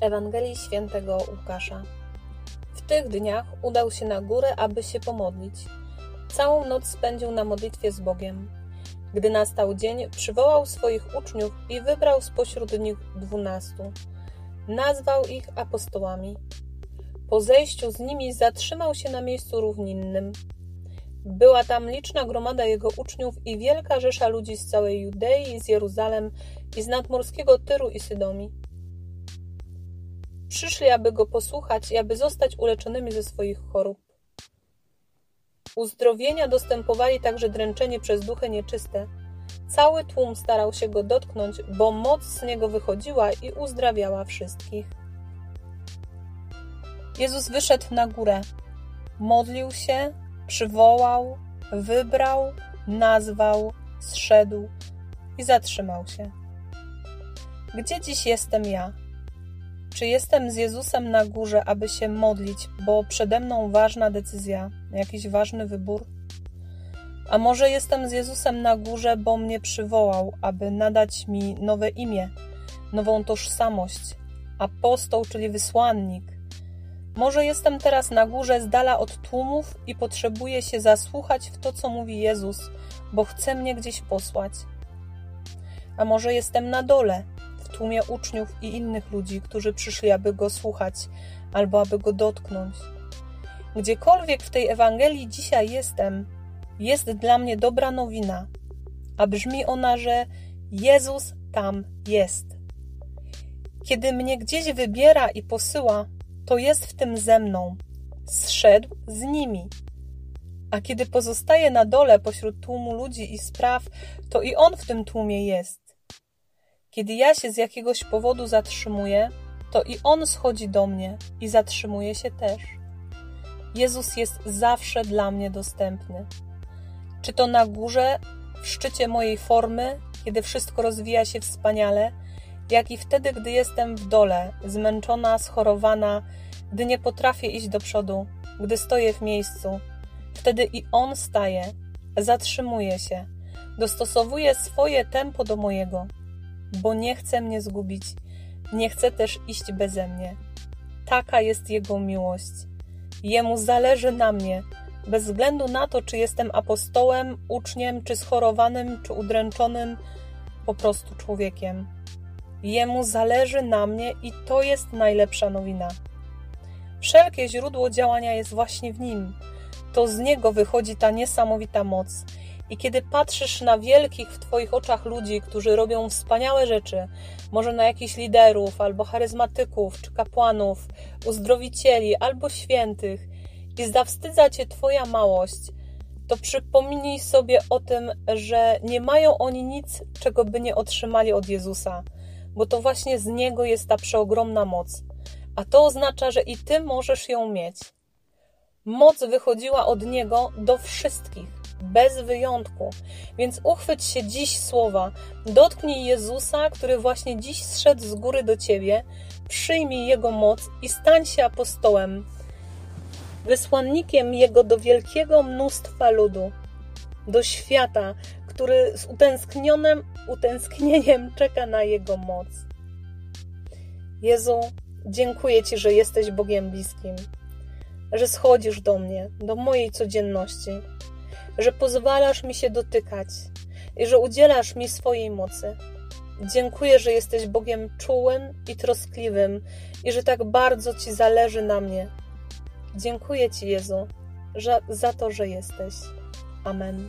Ewangelii 0.00 0.56
Świętego 0.56 1.18
Łukasza. 1.30 1.82
W 2.74 2.82
tych 2.82 3.08
dniach 3.08 3.46
udał 3.62 3.90
się 3.90 4.06
na 4.06 4.20
górę, 4.20 4.56
aby 4.56 4.82
się 4.82 5.00
pomodlić. 5.00 5.54
Całą 6.32 6.66
noc 6.66 6.86
spędził 6.86 7.30
na 7.30 7.44
modlitwie 7.44 7.92
z 7.92 8.00
Bogiem. 8.00 8.50
Gdy 9.14 9.30
nastał 9.30 9.74
dzień, 9.74 10.10
przywołał 10.10 10.66
swoich 10.66 11.16
uczniów 11.18 11.52
i 11.68 11.80
wybrał 11.80 12.20
spośród 12.20 12.78
nich 12.78 12.98
dwunastu. 13.16 13.92
Nazwał 14.68 15.24
ich 15.24 15.48
apostołami. 15.56 16.36
Po 17.30 17.40
zejściu 17.40 17.90
z 17.90 17.98
nimi 17.98 18.32
zatrzymał 18.32 18.94
się 18.94 19.10
na 19.10 19.20
miejscu 19.20 19.60
równinnym. 19.60 20.32
Była 21.24 21.64
tam 21.64 21.90
liczna 21.90 22.24
gromada 22.24 22.64
jego 22.64 22.88
uczniów 22.96 23.34
i 23.44 23.58
wielka 23.58 24.00
rzesza 24.00 24.28
ludzi 24.28 24.56
z 24.56 24.66
całej 24.66 25.00
Judei, 25.00 25.60
z 25.60 25.68
Jeruzalem 25.68 26.30
i 26.76 26.82
z 26.82 26.86
nadmorskiego 26.86 27.58
Tyru 27.58 27.88
i 27.88 28.00
Sydomii. 28.00 28.67
Przyszli, 30.48 30.90
aby 30.90 31.12
go 31.12 31.26
posłuchać 31.26 31.90
i 31.90 31.96
aby 31.96 32.16
zostać 32.16 32.58
uleczonymi 32.58 33.12
ze 33.12 33.22
swoich 33.22 33.58
chorób. 33.72 33.98
Uzdrowienia 35.76 36.48
dostępowali 36.48 37.20
także 37.20 37.48
dręczenie 37.48 38.00
przez 38.00 38.20
duchy 38.20 38.50
nieczyste. 38.50 39.06
Cały 39.68 40.04
tłum 40.04 40.36
starał 40.36 40.72
się 40.72 40.88
go 40.88 41.02
dotknąć, 41.02 41.56
bo 41.78 41.90
moc 41.90 42.22
z 42.22 42.42
niego 42.42 42.68
wychodziła 42.68 43.32
i 43.32 43.52
uzdrawiała 43.52 44.24
wszystkich. 44.24 44.86
Jezus 47.18 47.48
wyszedł 47.48 47.86
na 47.90 48.06
górę, 48.06 48.40
modlił 49.18 49.70
się, 49.70 50.12
przywołał, 50.46 51.38
wybrał, 51.72 52.52
nazwał, 52.86 53.72
zszedł 54.00 54.68
i 55.38 55.44
zatrzymał 55.44 56.06
się. 56.06 56.30
Gdzie 57.74 58.00
dziś 58.00 58.26
jestem 58.26 58.64
ja? 58.64 59.07
Czy 59.98 60.06
jestem 60.06 60.50
z 60.50 60.56
Jezusem 60.56 61.10
na 61.10 61.26
górze, 61.26 61.64
aby 61.64 61.88
się 61.88 62.08
modlić, 62.08 62.58
bo 62.86 63.04
przede 63.04 63.40
mną 63.40 63.70
ważna 63.70 64.10
decyzja, 64.10 64.70
jakiś 64.92 65.28
ważny 65.28 65.66
wybór? 65.66 66.04
A 67.30 67.38
może 67.38 67.70
jestem 67.70 68.08
z 68.08 68.12
Jezusem 68.12 68.62
na 68.62 68.76
górze, 68.76 69.16
bo 69.16 69.36
mnie 69.36 69.60
przywołał, 69.60 70.32
aby 70.42 70.70
nadać 70.70 71.28
mi 71.28 71.54
nowe 71.54 71.88
imię, 71.88 72.28
nową 72.92 73.24
tożsamość, 73.24 74.00
apostoł, 74.58 75.24
czyli 75.24 75.48
wysłannik. 75.48 76.24
Może 77.16 77.44
jestem 77.44 77.78
teraz 77.78 78.10
na 78.10 78.26
górze 78.26 78.60
z 78.60 78.68
dala 78.68 78.98
od 78.98 79.22
tłumów 79.22 79.74
i 79.86 79.94
potrzebuję 79.94 80.62
się 80.62 80.80
zasłuchać 80.80 81.50
w 81.50 81.58
to, 81.58 81.72
co 81.72 81.88
mówi 81.88 82.20
Jezus, 82.20 82.70
bo 83.12 83.24
chce 83.24 83.54
mnie 83.54 83.74
gdzieś 83.74 84.00
posłać. 84.00 84.52
A 85.96 86.04
może 86.04 86.34
jestem 86.34 86.70
na 86.70 86.82
dole, 86.82 87.24
tłumie 87.78 88.04
uczniów 88.04 88.48
i 88.62 88.76
innych 88.76 89.12
ludzi, 89.12 89.40
którzy 89.40 89.72
przyszli, 89.72 90.10
aby 90.10 90.34
go 90.34 90.50
słuchać 90.50 90.94
albo 91.52 91.80
aby 91.80 91.98
go 91.98 92.12
dotknąć. 92.12 92.76
Gdziekolwiek 93.76 94.42
w 94.42 94.50
tej 94.50 94.68
Ewangelii 94.68 95.28
dzisiaj 95.28 95.70
jestem, 95.70 96.26
jest 96.78 97.10
dla 97.10 97.38
mnie 97.38 97.56
dobra 97.56 97.90
nowina, 97.90 98.46
a 99.16 99.26
brzmi 99.26 99.66
ona, 99.66 99.96
że 99.96 100.26
Jezus 100.70 101.34
tam 101.52 101.84
jest. 102.08 102.46
Kiedy 103.84 104.12
mnie 104.12 104.38
gdzieś 104.38 104.72
wybiera 104.72 105.28
i 105.28 105.42
posyła, 105.42 106.06
to 106.46 106.56
jest 106.56 106.86
w 106.86 106.94
tym 106.94 107.16
ze 107.16 107.38
mną. 107.38 107.76
Zszedł 108.26 108.88
z 109.06 109.20
nimi. 109.20 109.68
A 110.70 110.80
kiedy 110.80 111.06
pozostaje 111.06 111.70
na 111.70 111.84
dole 111.84 112.18
pośród 112.18 112.60
tłumu 112.60 112.94
ludzi 112.94 113.34
i 113.34 113.38
spraw, 113.38 113.82
to 114.30 114.42
i 114.42 114.54
on 114.54 114.76
w 114.76 114.86
tym 114.86 115.04
tłumie 115.04 115.46
jest. 115.46 115.87
Kiedy 116.98 117.14
ja 117.14 117.34
się 117.34 117.52
z 117.52 117.56
jakiegoś 117.56 118.04
powodu 118.04 118.46
zatrzymuję, 118.46 119.28
to 119.70 119.82
i 119.82 119.98
On 120.04 120.26
schodzi 120.26 120.68
do 120.68 120.86
mnie 120.86 121.16
i 121.40 121.48
zatrzymuje 121.48 122.14
się 122.14 122.30
też. 122.30 122.62
Jezus 123.74 124.16
jest 124.16 124.40
zawsze 124.46 125.02
dla 125.02 125.30
mnie 125.30 125.50
dostępny. 125.50 126.26
Czy 127.22 127.32
to 127.32 127.46
na 127.46 127.66
górze, 127.66 128.18
w 128.62 128.68
szczycie 128.68 129.08
mojej 129.08 129.38
formy, 129.38 130.00
kiedy 130.24 130.42
wszystko 130.42 130.82
rozwija 130.82 131.24
się 131.24 131.40
wspaniale, 131.40 132.12
jak 132.70 132.90
i 132.90 132.96
wtedy, 132.96 133.32
gdy 133.32 133.50
jestem 133.50 133.96
w 133.96 134.08
dole, 134.08 134.52
zmęczona, 134.64 135.38
schorowana, 135.38 136.22
gdy 136.72 136.86
nie 136.86 136.98
potrafię 136.98 137.46
iść 137.46 137.68
do 137.68 137.80
przodu, 137.80 138.26
gdy 138.60 138.76
stoję 138.76 139.12
w 139.12 139.22
miejscu. 139.22 139.80
Wtedy 140.34 140.68
i 140.72 140.84
On 140.92 141.16
staje, 141.16 141.64
zatrzymuje 142.16 142.98
się, 142.98 143.26
dostosowuje 143.78 144.54
swoje 144.54 145.04
tempo 145.04 145.44
do 145.44 145.56
mojego 145.56 146.06
bo 146.76 146.94
nie 146.94 147.16
chce 147.16 147.40
mnie 147.40 147.60
zgubić, 147.60 148.02
nie 148.72 148.90
chce 148.90 149.12
też 149.12 149.38
iść 149.48 149.72
beze 149.72 150.08
mnie. 150.08 150.36
Taka 151.06 151.40
jest 151.40 151.70
Jego 151.70 151.98
miłość. 151.98 152.52
Jemu 153.22 153.56
zależy 153.56 154.12
na 154.12 154.32
mnie, 154.32 154.62
bez 155.06 155.24
względu 155.24 155.68
na 155.68 155.88
to, 155.88 156.02
czy 156.02 156.16
jestem 156.16 156.50
apostołem, 156.52 157.36
uczniem, 157.48 158.04
czy 158.04 158.16
schorowanym, 158.16 159.02
czy 159.02 159.12
udręczonym, 159.12 159.96
po 160.66 160.74
prostu 160.74 161.14
człowiekiem. 161.14 161.86
Jemu 162.62 163.04
zależy 163.04 163.62
na 163.62 163.86
mnie 163.86 164.14
i 164.22 164.32
to 164.46 164.62
jest 164.62 164.92
najlepsza 164.92 165.50
nowina. 165.50 165.88
Wszelkie 167.00 167.48
źródło 167.48 167.90
działania 167.90 168.34
jest 168.34 168.50
właśnie 168.50 168.92
w 168.92 169.00
nim. 169.00 169.34
To 169.92 170.08
z 170.08 170.18
niego 170.18 170.52
wychodzi 170.52 170.96
ta 170.96 171.10
niesamowita 171.10 171.84
moc 171.84 172.24
i 172.70 172.76
kiedy 172.76 173.02
patrzysz 173.02 173.60
na 173.60 173.78
wielkich 173.78 174.30
w 174.30 174.38
Twoich 174.38 174.74
oczach 174.74 175.04
ludzi, 175.04 175.40
którzy 175.40 175.76
robią 175.76 176.08
wspaniałe 176.08 176.66
rzeczy, 176.66 177.08
może 177.52 177.72
na 177.72 177.84
jakichś 177.84 178.16
liderów, 178.16 178.80
albo 178.80 179.04
charyzmatyków, 179.04 180.02
czy 180.02 180.12
kapłanów, 180.12 180.86
uzdrowicieli, 181.26 182.16
albo 182.16 182.48
świętych, 182.48 183.20
i 183.78 183.86
zawstydza 183.86 184.50
Cię 184.50 184.66
Twoja 184.66 185.06
małość, 185.06 185.60
to 186.28 186.36
przypomnij 186.36 187.20
sobie 187.20 187.58
o 187.70 187.80
tym, 187.80 188.12
że 188.34 188.80
nie 188.82 189.00
mają 189.00 189.38
oni 189.38 189.62
nic, 189.62 190.02
czego 190.20 190.44
by 190.44 190.60
nie 190.60 190.74
otrzymali 190.74 191.32
od 191.32 191.48
Jezusa, 191.48 192.02
bo 192.54 192.66
to 192.66 192.82
właśnie 192.82 193.18
z 193.18 193.26
Niego 193.26 193.64
jest 193.64 193.88
ta 193.88 193.96
przeogromna 193.96 194.64
moc. 194.64 195.02
A 195.56 195.64
to 195.64 195.84
oznacza, 195.84 196.30
że 196.30 196.40
i 196.40 196.56
Ty 196.56 196.80
możesz 196.80 197.28
ją 197.28 197.48
mieć. 197.48 197.76
Moc 198.84 199.18
wychodziła 199.18 199.86
od 199.86 200.02
Niego 200.02 200.52
do 200.56 200.78
wszystkich 200.78 201.57
bez 201.82 202.20
wyjątku. 202.20 202.90
Więc 203.38 203.60
uchwyć 203.64 204.04
się 204.04 204.24
dziś 204.24 204.58
słowa, 204.58 205.12
dotknij 205.46 206.04
Jezusa, 206.04 206.70
który 206.70 206.98
właśnie 206.98 207.40
dziś 207.40 207.64
zszedł 207.64 208.02
z 208.02 208.14
góry 208.14 208.42
do 208.42 208.56
ciebie, 208.56 209.04
przyjmij 209.48 210.06
Jego 210.06 210.30
moc 210.30 210.60
i 210.82 210.88
stań 210.88 211.26
się 211.26 211.44
apostołem, 211.44 212.26
wysłannikiem 213.44 214.34
Jego 214.34 214.64
do 214.64 214.78
wielkiego 214.78 215.42
mnóstwa 215.42 216.10
ludu, 216.10 216.52
do 217.26 217.42
świata, 217.42 218.14
który 218.46 218.92
z 218.98 219.06
utęsknionym 219.06 220.04
utęsknieniem 220.28 221.34
czeka 221.34 221.66
na 221.66 221.82
Jego 221.82 222.16
moc. 222.16 222.48
Jezu, 224.22 224.60
dziękuję 225.06 225.62
Ci, 225.62 225.78
że 225.78 225.92
jesteś 225.92 226.30
Bogiem 226.30 226.70
bliskim, 226.70 227.16
że 228.12 228.28
schodzisz 228.28 228.80
do 228.80 228.98
mnie, 228.98 229.30
do 229.38 229.56
mojej 229.56 229.90
codzienności 229.90 230.70
że 231.58 231.72
pozwalasz 231.72 232.42
mi 232.42 232.54
się 232.54 232.70
dotykać 232.70 233.28
i 233.96 234.06
że 234.06 234.18
udzielasz 234.18 234.76
mi 234.76 234.88
swojej 234.88 235.30
mocy. 235.30 235.76
Dziękuję, 236.52 236.98
że 236.98 237.12
jesteś 237.12 237.46
Bogiem 237.46 237.88
czułym 237.98 238.42
i 238.68 238.76
troskliwym 238.76 239.60
i 240.04 240.12
że 240.12 240.22
tak 240.22 240.44
bardzo 240.44 240.94
Ci 240.94 241.12
zależy 241.12 241.62
na 241.62 241.80
mnie. 241.80 242.08
Dziękuję 242.96 243.50
Ci, 243.50 243.68
Jezu, 243.68 244.06
że, 244.54 244.80
za 244.88 245.12
to, 245.12 245.30
że 245.30 245.48
jesteś. 245.48 245.94
Amen. 246.64 247.08